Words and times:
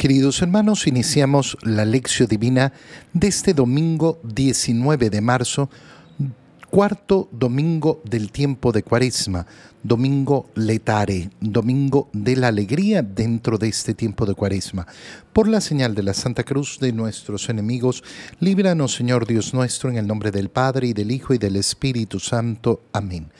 Queridos 0.00 0.40
hermanos, 0.40 0.86
iniciamos 0.86 1.58
la 1.60 1.84
lección 1.84 2.26
divina 2.26 2.72
de 3.12 3.28
este 3.28 3.52
domingo 3.52 4.18
19 4.24 5.10
de 5.10 5.20
marzo, 5.20 5.68
cuarto 6.70 7.28
domingo 7.32 8.00
del 8.04 8.30
tiempo 8.30 8.70
de 8.70 8.84
Cuaresma, 8.84 9.44
domingo 9.82 10.50
letare, 10.54 11.30
domingo 11.40 12.08
de 12.12 12.36
la 12.36 12.48
alegría 12.48 13.02
dentro 13.02 13.58
de 13.58 13.68
este 13.68 13.92
tiempo 13.92 14.24
de 14.24 14.34
Cuaresma. 14.34 14.86
Por 15.32 15.48
la 15.48 15.60
señal 15.60 15.96
de 15.96 16.04
la 16.04 16.14
Santa 16.14 16.44
Cruz 16.44 16.78
de 16.78 16.92
nuestros 16.92 17.48
enemigos, 17.48 18.04
líbranos, 18.38 18.94
Señor 18.94 19.26
Dios 19.26 19.52
nuestro, 19.52 19.90
en 19.90 19.96
el 19.96 20.06
nombre 20.06 20.30
del 20.30 20.48
Padre 20.48 20.88
y 20.88 20.92
del 20.92 21.10
Hijo 21.10 21.34
y 21.34 21.38
del 21.38 21.56
Espíritu 21.56 22.20
Santo. 22.20 22.82
Amén. 22.92 23.32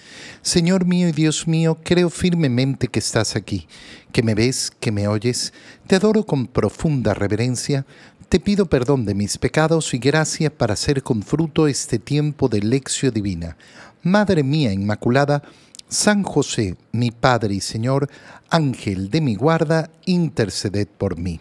Señor 0.43 0.85
mío 0.85 1.09
y 1.09 1.13
Dios 1.13 1.47
mío, 1.47 1.79
creo 1.85 2.11
firmemente 2.11 2.89
que 2.89 2.99
estás 2.99 3.37
aquí, 3.37 3.69
que 4.11 4.25
me 4.25 4.35
ves, 4.35 4.73
que 4.81 4.91
me 4.91 5.07
oyes. 5.07 5.53
Te 5.87 5.97
adoro 5.97 6.27
con 6.27 6.49
profunda 6.49 7.15
reverencia 7.15 7.87
te 8.31 8.39
pido 8.39 8.67
perdón 8.67 9.07
de 9.07 9.15
mis 9.17 9.39
pecados 9.39 9.93
y 9.93 9.99
gracia 9.99 10.57
para 10.57 10.75
hacer 10.75 11.03
con 11.03 11.25
fruto 11.25 11.67
este 11.67 11.99
tiempo 11.99 12.49
de 12.49 12.63
lección 12.63 13.13
divina. 13.13 13.57
Madre 14.05 14.45
mía 14.45 14.73
Inmaculada, 14.73 15.43
San 15.89 16.23
José, 16.23 16.77
mi 16.93 17.11
Padre 17.11 17.55
y 17.55 17.61
Señor, 17.61 18.09
Ángel 18.49 19.11
de 19.11 19.21
mi 19.21 19.35
guarda, 19.35 19.91
interceded 20.07 20.87
por 20.87 21.19
mí. 21.19 21.41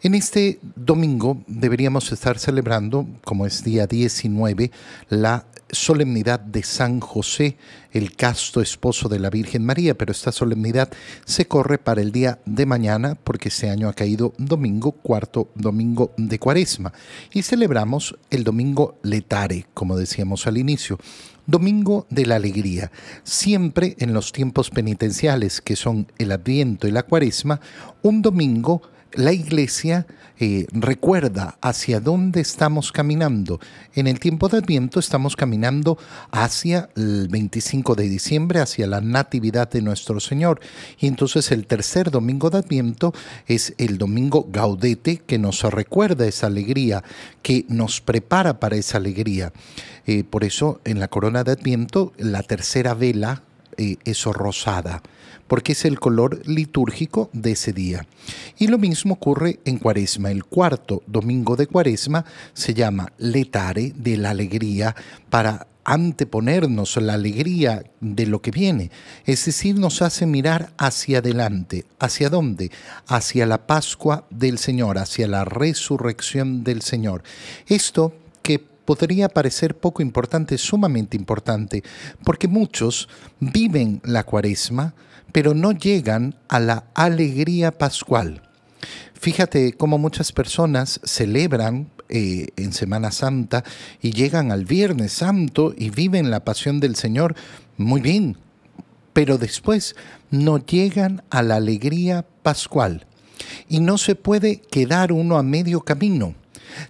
En 0.00 0.14
este 0.14 0.60
domingo 0.76 1.42
deberíamos 1.48 2.12
estar 2.12 2.38
celebrando, 2.38 3.04
como 3.24 3.46
es 3.46 3.64
día 3.64 3.88
19, 3.88 4.70
la 5.08 5.44
solemnidad 5.72 6.38
de 6.38 6.62
San 6.62 7.00
José, 7.00 7.56
el 7.90 8.14
casto 8.14 8.60
esposo 8.60 9.08
de 9.08 9.18
la 9.18 9.28
Virgen 9.28 9.66
María, 9.66 9.98
pero 9.98 10.12
esta 10.12 10.30
solemnidad 10.30 10.88
se 11.24 11.48
corre 11.48 11.78
para 11.78 12.00
el 12.00 12.12
día 12.12 12.38
de 12.46 12.64
mañana 12.64 13.16
porque 13.16 13.48
este 13.48 13.70
año 13.70 13.88
ha 13.88 13.92
caído 13.92 14.34
domingo, 14.38 14.92
cuarto 14.92 15.50
domingo 15.56 16.12
de 16.16 16.38
cuaresma, 16.38 16.92
y 17.32 17.42
celebramos 17.42 18.16
el 18.30 18.44
domingo 18.44 19.00
letare, 19.02 19.66
como 19.74 19.96
decíamos 19.96 20.46
al 20.46 20.58
inicio. 20.58 20.96
Domingo 21.44 22.06
de 22.08 22.26
la 22.26 22.36
Alegría. 22.36 22.92
Siempre 23.24 23.96
en 23.98 24.12
los 24.12 24.30
tiempos 24.30 24.70
penitenciales, 24.70 25.60
que 25.60 25.74
son 25.74 26.06
el 26.18 26.30
Adviento 26.30 26.86
y 26.86 26.92
la 26.92 27.02
Cuaresma, 27.02 27.60
un 28.02 28.22
domingo 28.22 28.82
la 29.12 29.32
iglesia 29.32 30.06
eh, 30.40 30.66
recuerda 30.70 31.58
hacia 31.60 31.98
dónde 31.98 32.40
estamos 32.40 32.92
caminando. 32.92 33.58
En 33.94 34.06
el 34.06 34.20
tiempo 34.20 34.48
de 34.48 34.58
Adviento 34.58 35.00
estamos 35.00 35.34
caminando 35.34 35.98
hacia 36.30 36.90
el 36.94 37.26
25 37.28 37.96
de 37.96 38.08
diciembre, 38.08 38.60
hacia 38.60 38.86
la 38.86 39.00
Natividad 39.00 39.68
de 39.68 39.82
nuestro 39.82 40.20
Señor. 40.20 40.60
Y 41.00 41.08
entonces 41.08 41.50
el 41.50 41.66
tercer 41.66 42.12
domingo 42.12 42.50
de 42.50 42.58
Adviento 42.58 43.12
es 43.46 43.74
el 43.78 43.98
domingo 43.98 44.46
Gaudete, 44.50 45.18
que 45.18 45.38
nos 45.38 45.62
recuerda 45.62 46.26
esa 46.26 46.46
alegría, 46.46 47.02
que 47.42 47.64
nos 47.68 48.00
prepara 48.00 48.60
para 48.60 48.76
esa 48.76 48.98
alegría. 48.98 49.52
Eh, 50.06 50.22
por 50.22 50.44
eso 50.44 50.80
en 50.84 51.00
la 51.00 51.08
corona 51.08 51.42
de 51.42 51.52
Adviento, 51.52 52.12
la 52.16 52.42
tercera 52.44 52.94
vela 52.94 53.42
eh, 53.76 53.96
es 54.04 54.24
rosada 54.24 55.02
porque 55.48 55.72
es 55.72 55.84
el 55.84 55.98
color 55.98 56.46
litúrgico 56.46 57.30
de 57.32 57.52
ese 57.52 57.72
día. 57.72 58.06
Y 58.58 58.68
lo 58.68 58.78
mismo 58.78 59.14
ocurre 59.14 59.58
en 59.64 59.78
Cuaresma. 59.78 60.30
El 60.30 60.44
cuarto 60.44 61.02
domingo 61.06 61.56
de 61.56 61.66
Cuaresma 61.66 62.24
se 62.52 62.74
llama 62.74 63.12
letare 63.18 63.92
de 63.96 64.16
la 64.16 64.30
alegría 64.30 64.94
para 65.30 65.66
anteponernos 65.88 66.98
la 66.98 67.14
alegría 67.14 67.82
de 68.00 68.26
lo 68.26 68.42
que 68.42 68.50
viene. 68.50 68.90
Es 69.24 69.46
decir, 69.46 69.78
nos 69.78 70.02
hace 70.02 70.26
mirar 70.26 70.70
hacia 70.76 71.18
adelante. 71.18 71.86
¿Hacia 71.98 72.28
dónde? 72.28 72.70
Hacia 73.06 73.46
la 73.46 73.66
Pascua 73.66 74.26
del 74.28 74.58
Señor, 74.58 74.98
hacia 74.98 75.26
la 75.26 75.46
resurrección 75.46 76.62
del 76.62 76.82
Señor. 76.82 77.22
Esto 77.66 78.12
podría 78.88 79.28
parecer 79.28 79.76
poco 79.76 80.00
importante, 80.00 80.56
sumamente 80.56 81.14
importante, 81.14 81.82
porque 82.24 82.48
muchos 82.48 83.06
viven 83.38 84.00
la 84.02 84.24
cuaresma, 84.24 84.94
pero 85.30 85.52
no 85.52 85.72
llegan 85.72 86.36
a 86.48 86.58
la 86.58 86.84
alegría 86.94 87.70
pascual. 87.70 88.40
Fíjate 89.12 89.74
cómo 89.74 89.98
muchas 89.98 90.32
personas 90.32 91.00
celebran 91.04 91.90
eh, 92.08 92.46
en 92.56 92.72
Semana 92.72 93.10
Santa 93.10 93.62
y 94.00 94.12
llegan 94.12 94.52
al 94.52 94.64
Viernes 94.64 95.12
Santo 95.12 95.74
y 95.76 95.90
viven 95.90 96.30
la 96.30 96.42
pasión 96.42 96.80
del 96.80 96.96
Señor 96.96 97.34
muy 97.76 98.00
bien, 98.00 98.38
pero 99.12 99.36
después 99.36 99.96
no 100.30 100.64
llegan 100.64 101.22
a 101.28 101.42
la 101.42 101.56
alegría 101.56 102.24
pascual. 102.42 103.04
Y 103.68 103.80
no 103.80 103.98
se 103.98 104.14
puede 104.14 104.62
quedar 104.62 105.12
uno 105.12 105.36
a 105.36 105.42
medio 105.42 105.82
camino. 105.82 106.34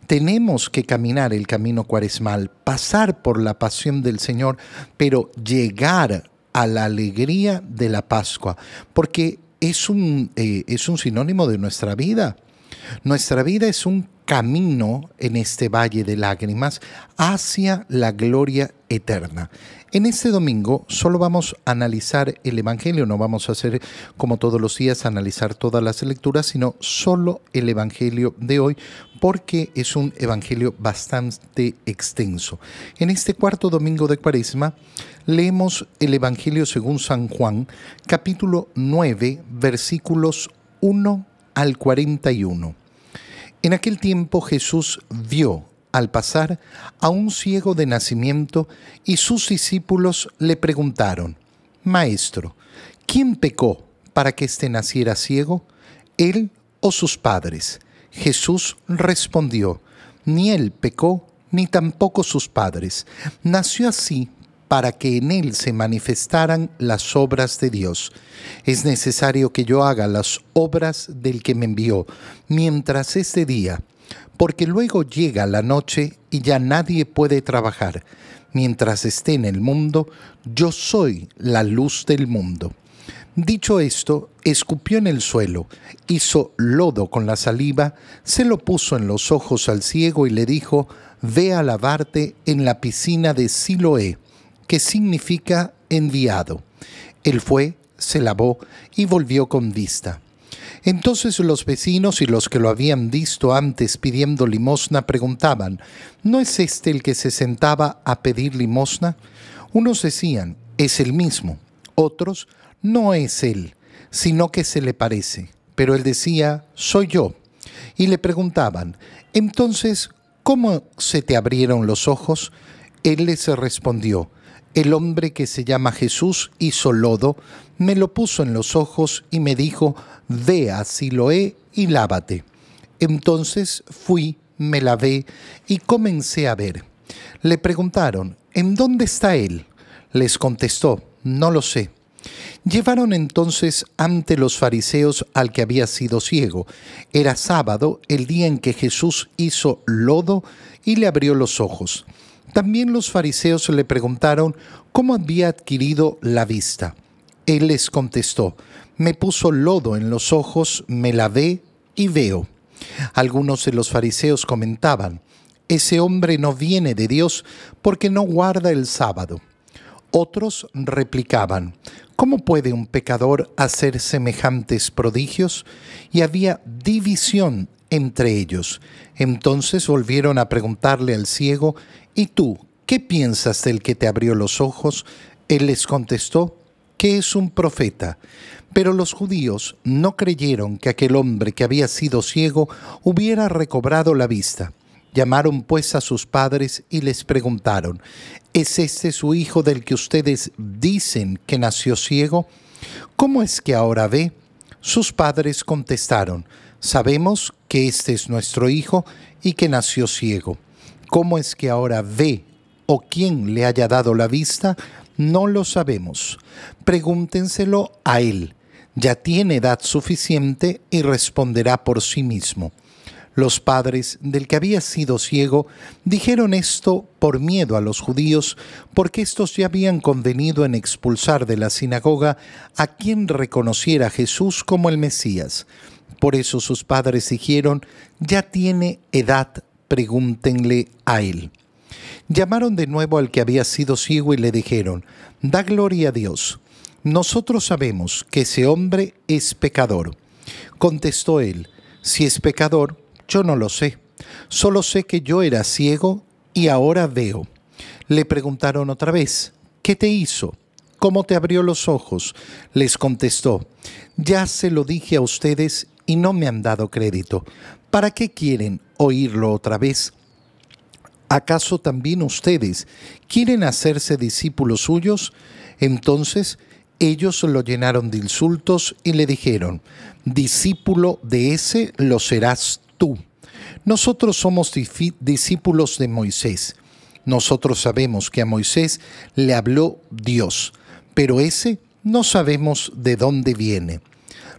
Tenemos 0.06 0.70
que 0.70 0.84
caminar 0.84 1.32
el 1.32 1.46
camino 1.46 1.84
cuaresmal, 1.84 2.50
pasar 2.64 3.22
por 3.22 3.40
la 3.40 3.58
pasión 3.58 4.02
del 4.02 4.18
Señor, 4.18 4.56
pero 4.96 5.30
llegar 5.32 6.30
a 6.52 6.66
la 6.66 6.84
alegría 6.84 7.62
de 7.66 7.88
la 7.88 8.02
Pascua, 8.02 8.56
porque 8.92 9.38
es 9.60 9.88
un, 9.88 10.30
eh, 10.36 10.64
es 10.66 10.88
un 10.88 10.98
sinónimo 10.98 11.46
de 11.46 11.58
nuestra 11.58 11.94
vida. 11.94 12.36
Nuestra 13.04 13.42
vida 13.42 13.66
es 13.68 13.86
un 13.86 14.08
camino 14.28 15.08
en 15.16 15.36
este 15.36 15.70
valle 15.70 16.04
de 16.04 16.14
lágrimas 16.14 16.82
hacia 17.16 17.86
la 17.88 18.12
gloria 18.12 18.74
eterna. 18.90 19.50
En 19.90 20.04
este 20.04 20.28
domingo 20.28 20.84
solo 20.86 21.18
vamos 21.18 21.56
a 21.64 21.70
analizar 21.70 22.34
el 22.44 22.58
Evangelio, 22.58 23.06
no 23.06 23.16
vamos 23.16 23.48
a 23.48 23.52
hacer 23.52 23.80
como 24.18 24.36
todos 24.36 24.60
los 24.60 24.76
días 24.76 25.06
analizar 25.06 25.54
todas 25.54 25.82
las 25.82 26.02
lecturas, 26.02 26.44
sino 26.44 26.74
solo 26.78 27.40
el 27.54 27.70
Evangelio 27.70 28.34
de 28.36 28.60
hoy, 28.60 28.76
porque 29.18 29.70
es 29.74 29.96
un 29.96 30.12
Evangelio 30.18 30.74
bastante 30.78 31.76
extenso. 31.86 32.60
En 32.98 33.08
este 33.08 33.32
cuarto 33.32 33.70
domingo 33.70 34.06
de 34.08 34.18
Cuaresma 34.18 34.74
leemos 35.24 35.88
el 36.00 36.12
Evangelio 36.12 36.66
según 36.66 36.98
San 36.98 37.28
Juan, 37.28 37.66
capítulo 38.06 38.68
9, 38.74 39.42
versículos 39.48 40.50
1 40.82 41.24
al 41.58 41.76
41. 41.76 42.76
En 43.62 43.72
aquel 43.72 43.98
tiempo 43.98 44.40
Jesús 44.40 45.00
vio 45.10 45.64
al 45.90 46.08
pasar 46.08 46.60
a 47.00 47.08
un 47.08 47.32
ciego 47.32 47.74
de 47.74 47.84
nacimiento 47.84 48.68
y 49.04 49.16
sus 49.16 49.48
discípulos 49.48 50.28
le 50.38 50.54
preguntaron, 50.54 51.36
Maestro, 51.82 52.54
¿quién 53.06 53.34
pecó 53.34 53.84
para 54.12 54.30
que 54.30 54.44
éste 54.44 54.68
naciera 54.68 55.16
ciego? 55.16 55.66
¿Él 56.16 56.52
o 56.78 56.92
sus 56.92 57.18
padres? 57.18 57.80
Jesús 58.12 58.76
respondió, 58.86 59.80
ni 60.24 60.52
él 60.52 60.70
pecó, 60.70 61.26
ni 61.50 61.66
tampoco 61.66 62.22
sus 62.22 62.48
padres. 62.48 63.04
Nació 63.42 63.88
así 63.88 64.30
para 64.68 64.92
que 64.92 65.16
en 65.16 65.32
él 65.32 65.54
se 65.54 65.72
manifestaran 65.72 66.70
las 66.78 67.16
obras 67.16 67.58
de 67.58 67.70
Dios. 67.70 68.12
Es 68.64 68.84
necesario 68.84 69.52
que 69.52 69.64
yo 69.64 69.84
haga 69.84 70.06
las 70.06 70.40
obras 70.52 71.08
del 71.08 71.42
que 71.42 71.54
me 71.54 71.64
envió, 71.64 72.06
mientras 72.48 73.16
este 73.16 73.44
día 73.46 73.80
porque 74.38 74.66
luego 74.66 75.02
llega 75.02 75.46
la 75.46 75.62
noche 75.62 76.14
y 76.30 76.40
ya 76.40 76.58
nadie 76.58 77.04
puede 77.04 77.42
trabajar. 77.42 78.04
Mientras 78.52 79.04
esté 79.04 79.34
en 79.34 79.44
el 79.44 79.60
mundo, 79.60 80.08
yo 80.44 80.72
soy 80.72 81.28
la 81.36 81.64
luz 81.64 82.06
del 82.06 82.26
mundo. 82.28 82.72
Dicho 83.34 83.78
esto, 83.80 84.30
escupió 84.44 84.98
en 84.98 85.06
el 85.06 85.20
suelo, 85.20 85.66
hizo 86.06 86.52
lodo 86.56 87.08
con 87.08 87.26
la 87.26 87.36
saliva, 87.36 87.94
se 88.22 88.44
lo 88.44 88.58
puso 88.58 88.96
en 88.96 89.06
los 89.06 89.30
ojos 89.30 89.68
al 89.68 89.82
ciego 89.82 90.26
y 90.26 90.30
le 90.30 90.46
dijo, 90.46 90.88
Ve 91.20 91.52
a 91.52 91.64
lavarte 91.64 92.36
en 92.46 92.64
la 92.64 92.80
piscina 92.80 93.34
de 93.34 93.48
Siloé, 93.48 94.18
que 94.68 94.78
significa 94.78 95.72
enviado. 95.88 96.62
Él 97.24 97.40
fue, 97.40 97.74
se 97.96 98.20
lavó 98.20 98.58
y 98.94 99.06
volvió 99.06 99.48
con 99.48 99.72
vista. 99.72 100.20
Entonces 100.84 101.40
los 101.40 101.64
vecinos 101.64 102.22
y 102.22 102.26
los 102.26 102.48
que 102.48 102.60
lo 102.60 102.68
habían 102.68 103.10
visto 103.10 103.52
antes 103.52 103.96
pidiendo 103.96 104.46
limosna 104.46 105.06
preguntaban, 105.06 105.80
¿no 106.22 106.38
es 106.38 106.60
este 106.60 106.90
el 106.90 107.02
que 107.02 107.16
se 107.16 107.32
sentaba 107.32 108.00
a 108.04 108.22
pedir 108.22 108.54
limosna? 108.54 109.16
Unos 109.72 110.02
decían, 110.02 110.56
es 110.76 111.00
el 111.00 111.12
mismo. 111.12 111.58
Otros, 111.96 112.46
no 112.80 113.12
es 113.14 113.42
él, 113.42 113.74
sino 114.10 114.52
que 114.52 114.62
se 114.64 114.80
le 114.80 114.94
parece. 114.94 115.50
Pero 115.74 115.94
él 115.94 116.04
decía, 116.04 116.64
soy 116.74 117.08
yo. 117.08 117.34
Y 117.96 118.06
le 118.06 118.18
preguntaban, 118.18 118.96
entonces, 119.32 120.10
¿cómo 120.42 120.84
se 120.96 121.22
te 121.22 121.36
abrieron 121.36 121.86
los 121.86 122.06
ojos? 122.06 122.52
Él 123.02 123.26
les 123.26 123.46
respondió, 123.48 124.30
el 124.80 124.94
hombre 124.94 125.32
que 125.32 125.48
se 125.48 125.64
llama 125.64 125.90
Jesús 125.90 126.52
hizo 126.60 126.92
lodo, 126.92 127.36
me 127.78 127.96
lo 127.96 128.14
puso 128.14 128.44
en 128.44 128.52
los 128.52 128.76
ojos 128.76 129.24
y 129.28 129.40
me 129.40 129.56
dijo, 129.56 129.96
ve 130.28 130.70
a 130.70 130.84
Siloé 130.84 131.56
y 131.72 131.88
lávate. 131.88 132.44
Entonces 133.00 133.82
fui, 133.90 134.36
me 134.56 134.80
lavé 134.80 135.26
y 135.66 135.78
comencé 135.78 136.46
a 136.46 136.54
ver. 136.54 136.84
Le 137.42 137.58
preguntaron, 137.58 138.36
¿en 138.54 138.76
dónde 138.76 139.06
está 139.06 139.34
él? 139.34 139.66
Les 140.12 140.38
contestó, 140.38 141.02
no 141.24 141.50
lo 141.50 141.60
sé. 141.60 141.90
Llevaron 142.64 143.12
entonces 143.12 143.84
ante 143.96 144.36
los 144.36 144.58
fariseos 144.58 145.26
al 145.34 145.50
que 145.50 145.62
había 145.62 145.88
sido 145.88 146.20
ciego. 146.20 146.68
Era 147.12 147.34
sábado, 147.34 148.00
el 148.06 148.26
día 148.26 148.46
en 148.46 148.58
que 148.58 148.74
Jesús 148.74 149.28
hizo 149.36 149.82
lodo 149.86 150.44
y 150.84 150.96
le 150.96 151.08
abrió 151.08 151.34
los 151.34 151.60
ojos. 151.60 152.06
También 152.52 152.92
los 152.92 153.10
fariseos 153.10 153.68
le 153.68 153.84
preguntaron 153.84 154.56
cómo 154.92 155.14
había 155.14 155.48
adquirido 155.48 156.18
la 156.22 156.44
vista. 156.44 156.94
Él 157.46 157.68
les 157.68 157.90
contestó, 157.90 158.56
me 158.96 159.14
puso 159.14 159.52
lodo 159.52 159.96
en 159.96 160.10
los 160.10 160.32
ojos, 160.32 160.84
me 160.86 161.12
lavé 161.12 161.62
y 161.94 162.08
veo. 162.08 162.46
Algunos 163.14 163.64
de 163.64 163.72
los 163.72 163.90
fariseos 163.90 164.44
comentaban, 164.44 165.20
ese 165.68 166.00
hombre 166.00 166.38
no 166.38 166.54
viene 166.54 166.94
de 166.94 167.08
Dios 167.08 167.44
porque 167.82 168.10
no 168.10 168.22
guarda 168.22 168.70
el 168.70 168.86
sábado. 168.86 169.40
Otros 170.10 170.66
replicaban, 170.72 171.74
¿cómo 172.16 172.38
puede 172.38 172.72
un 172.72 172.86
pecador 172.86 173.52
hacer 173.56 174.00
semejantes 174.00 174.90
prodigios? 174.90 175.66
Y 176.10 176.22
había 176.22 176.60
división 176.64 177.68
entre 177.90 178.32
ellos. 178.32 178.80
Entonces 179.16 179.86
volvieron 179.86 180.38
a 180.38 180.48
preguntarle 180.48 181.14
al 181.14 181.26
ciego, 181.26 181.76
¿y 182.18 182.26
tú 182.26 182.58
qué 182.84 182.98
piensas 182.98 183.62
del 183.62 183.80
que 183.80 183.94
te 183.94 184.08
abrió 184.08 184.34
los 184.34 184.60
ojos? 184.60 185.06
Él 185.46 185.66
les 185.66 185.86
contestó, 185.86 186.56
que 186.96 187.16
es 187.16 187.36
un 187.36 187.48
profeta. 187.48 188.18
Pero 188.72 188.92
los 188.92 189.12
judíos 189.12 189.76
no 189.84 190.16
creyeron 190.16 190.78
que 190.78 190.88
aquel 190.88 191.14
hombre 191.14 191.52
que 191.52 191.62
había 191.62 191.86
sido 191.86 192.22
ciego 192.22 192.68
hubiera 193.04 193.48
recobrado 193.48 194.16
la 194.16 194.26
vista. 194.26 194.72
Llamaron 195.14 195.62
pues 195.62 195.94
a 195.94 196.00
sus 196.00 196.26
padres 196.26 196.82
y 196.90 197.02
les 197.02 197.22
preguntaron, 197.22 198.02
¿es 198.52 198.80
este 198.80 199.12
su 199.12 199.32
hijo 199.32 199.62
del 199.62 199.84
que 199.84 199.94
ustedes 199.94 200.50
dicen 200.58 201.38
que 201.46 201.56
nació 201.56 201.94
ciego? 201.94 202.48
¿Cómo 203.14 203.44
es 203.44 203.60
que 203.60 203.76
ahora 203.76 204.08
ve? 204.08 204.32
Sus 204.80 205.12
padres 205.12 205.62
contestaron, 205.62 206.46
sabemos 206.80 207.54
que 207.68 207.86
este 207.86 208.12
es 208.12 208.28
nuestro 208.28 208.68
hijo 208.68 209.06
y 209.40 209.52
que 209.52 209.68
nació 209.68 210.08
ciego. 210.08 210.58
¿Cómo 211.08 211.38
es 211.38 211.56
que 211.56 211.70
ahora 211.70 212.02
ve 212.02 212.44
o 212.86 213.00
quién 213.00 213.54
le 213.54 213.64
haya 213.64 213.88
dado 213.88 214.14
la 214.14 214.28
vista? 214.28 214.76
No 215.16 215.46
lo 215.46 215.64
sabemos. 215.64 216.38
Pregúntenselo 216.84 217.92
a 218.04 218.20
él. 218.20 218.54
Ya 218.94 219.14
tiene 219.14 219.56
edad 219.56 219.80
suficiente 219.82 220.80
y 220.90 221.02
responderá 221.02 221.82
por 221.84 222.02
sí 222.02 222.22
mismo. 222.22 222.72
Los 223.34 223.60
padres 223.60 224.18
del 224.20 224.48
que 224.48 224.56
había 224.56 224.80
sido 224.80 225.18
ciego 225.18 225.68
dijeron 226.04 226.54
esto 226.54 227.06
por 227.20 227.38
miedo 227.38 227.76
a 227.76 227.80
los 227.80 228.00
judíos, 228.00 228.56
porque 228.94 229.22
éstos 229.22 229.54
ya 229.54 229.66
habían 229.66 230.00
convenido 230.00 230.64
en 230.64 230.74
expulsar 230.74 231.46
de 231.46 231.56
la 231.56 231.70
sinagoga 231.70 232.36
a 232.76 232.88
quien 232.88 233.28
reconociera 233.28 234.08
a 234.08 234.10
Jesús 234.10 234.64
como 234.64 234.88
el 234.88 234.98
Mesías. 234.98 235.68
Por 236.18 236.34
eso 236.34 236.58
sus 236.58 236.82
padres 236.82 237.28
dijeron, 237.28 237.86
ya 238.18 238.42
tiene 238.42 238.98
edad, 239.12 239.62
pregúntenle 239.88 240.88
a 241.04 241.22
él. 241.22 241.50
Llamaron 242.28 242.76
de 242.76 242.86
nuevo 242.86 243.18
al 243.18 243.30
que 243.30 243.40
había 243.40 243.64
sido 243.64 243.96
ciego 243.96 244.34
y 244.34 244.36
le 244.36 244.52
dijeron, 244.52 245.04
da 245.40 245.62
gloria 245.62 246.10
a 246.10 246.12
Dios. 246.12 246.60
Nosotros 247.02 247.66
sabemos 247.66 248.26
que 248.30 248.42
ese 248.42 248.66
hombre 248.66 249.14
es 249.28 249.54
pecador. 249.54 250.16
Contestó 250.78 251.40
él, 251.40 251.68
si 252.02 252.24
es 252.24 252.40
pecador, 252.40 253.00
yo 253.26 253.42
no 253.42 253.56
lo 253.56 253.68
sé. 253.68 253.98
Solo 254.48 254.82
sé 254.82 255.04
que 255.04 255.20
yo 255.22 255.42
era 255.42 255.64
ciego 255.64 256.22
y 256.52 256.68
ahora 256.68 257.06
veo. 257.06 257.46
Le 258.08 258.24
preguntaron 258.24 258.90
otra 258.90 259.12
vez, 259.12 259.52
¿qué 259.82 259.96
te 259.96 260.08
hizo? 260.08 260.54
¿Cómo 260.98 261.24
te 261.24 261.36
abrió 261.36 261.62
los 261.62 261.88
ojos? 261.88 262.34
Les 262.74 262.98
contestó, 262.98 263.66
ya 264.16 264.46
se 264.46 264.70
lo 264.70 264.84
dije 264.84 265.16
a 265.16 265.20
ustedes 265.20 265.86
y 266.06 266.16
no 266.16 266.32
me 266.32 266.48
han 266.48 266.62
dado 266.62 266.90
crédito. 266.90 267.44
¿Para 267.90 268.10
qué 268.10 268.30
quieren 268.30 268.82
oírlo 268.98 269.50
otra 269.52 269.78
vez? 269.78 270.12
¿Acaso 271.30 271.78
también 271.78 272.22
ustedes 272.22 272.86
quieren 273.26 273.62
hacerse 273.62 274.18
discípulos 274.18 274.82
suyos? 274.82 275.32
Entonces 275.78 276.58
ellos 276.98 277.42
lo 277.44 277.62
llenaron 277.62 278.10
de 278.10 278.18
insultos 278.18 278.94
y 279.04 279.12
le 279.12 279.24
dijeron, 279.24 279.80
discípulo 280.26 281.18
de 281.22 281.54
ese 281.54 281.92
lo 281.96 282.18
serás 282.18 282.82
tú. 282.98 283.16
Nosotros 283.86 284.36
somos 284.36 284.72
discípulos 285.20 285.96
de 285.96 286.08
Moisés. 286.08 286.76
Nosotros 287.24 287.80
sabemos 287.80 288.30
que 288.30 288.42
a 288.42 288.46
Moisés 288.46 289.00
le 289.34 289.54
habló 289.54 290.00
Dios, 290.10 290.74
pero 291.14 291.40
ese 291.40 291.78
no 292.02 292.22
sabemos 292.22 292.92
de 292.94 293.16
dónde 293.16 293.54
viene. 293.54 294.00